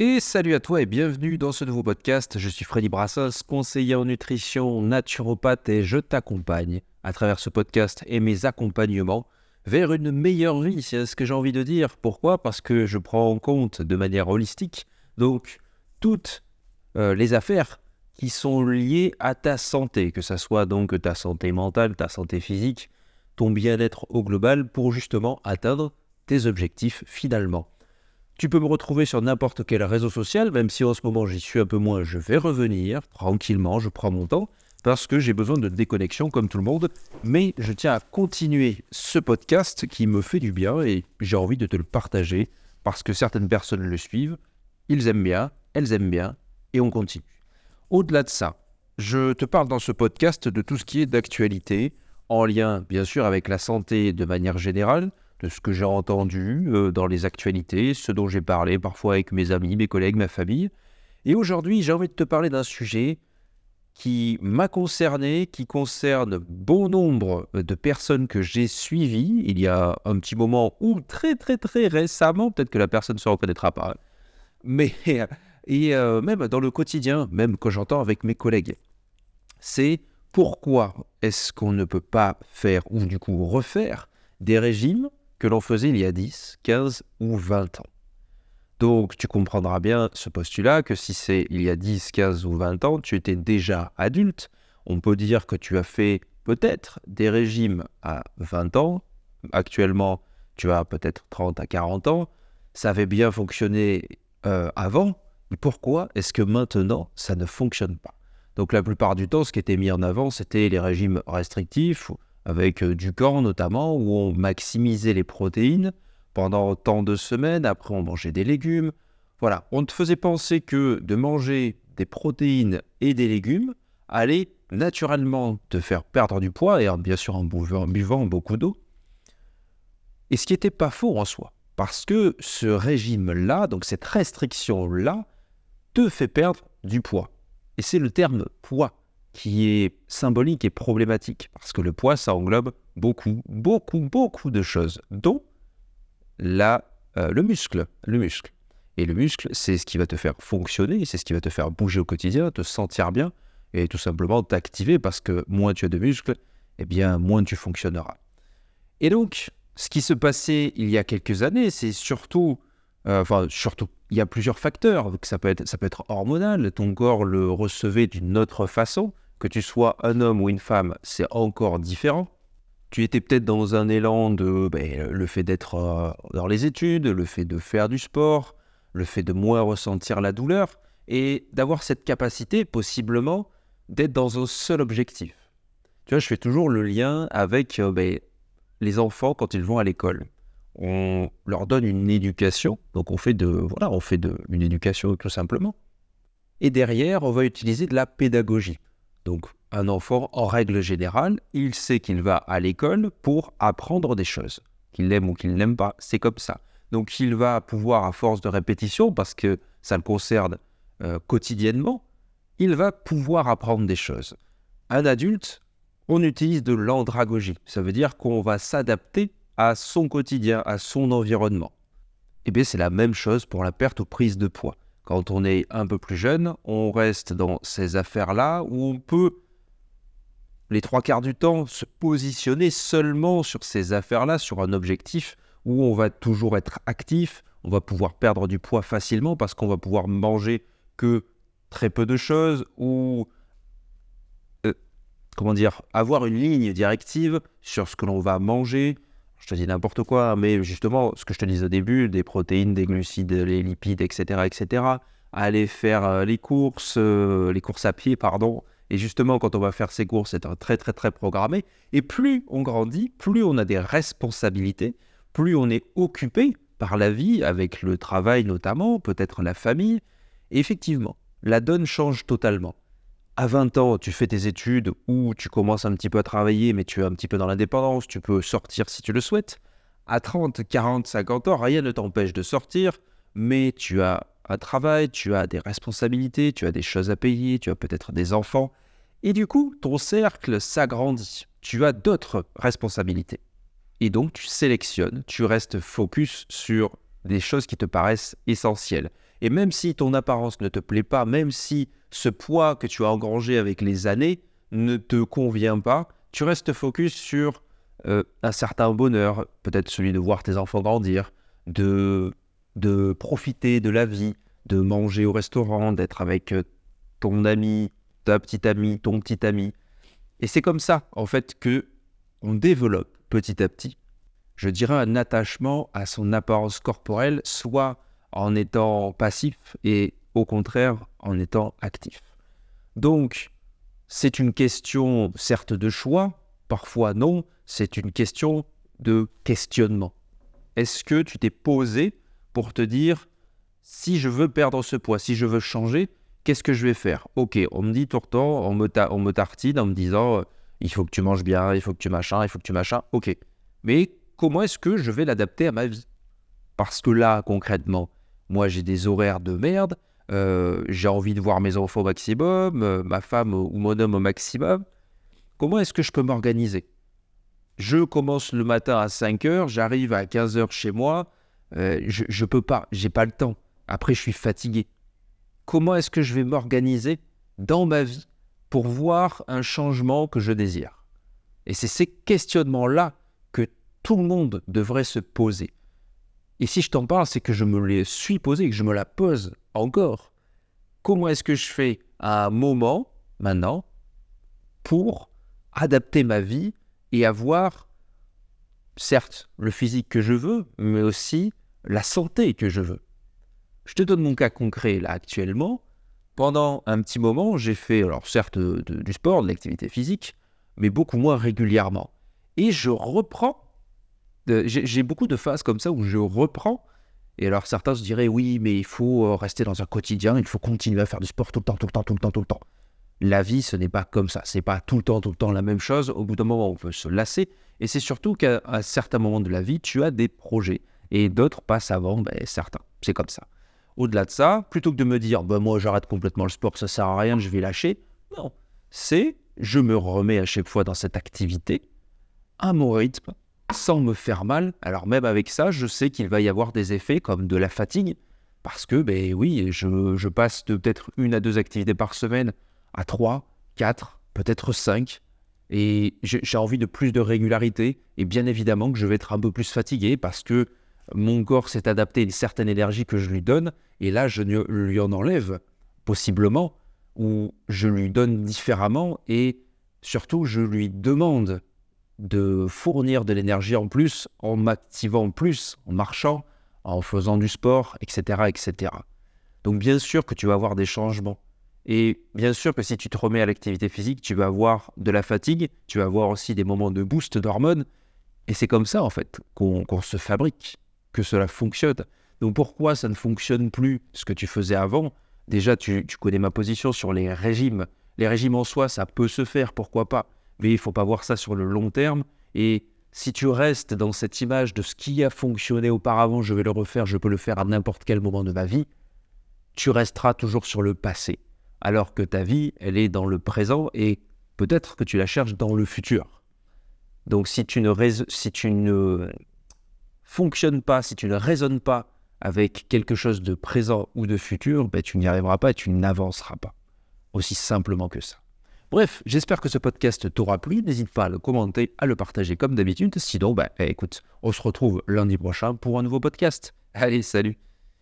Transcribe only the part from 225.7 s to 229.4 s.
peu plus jeune, on reste dans ces affaires-là où on peut,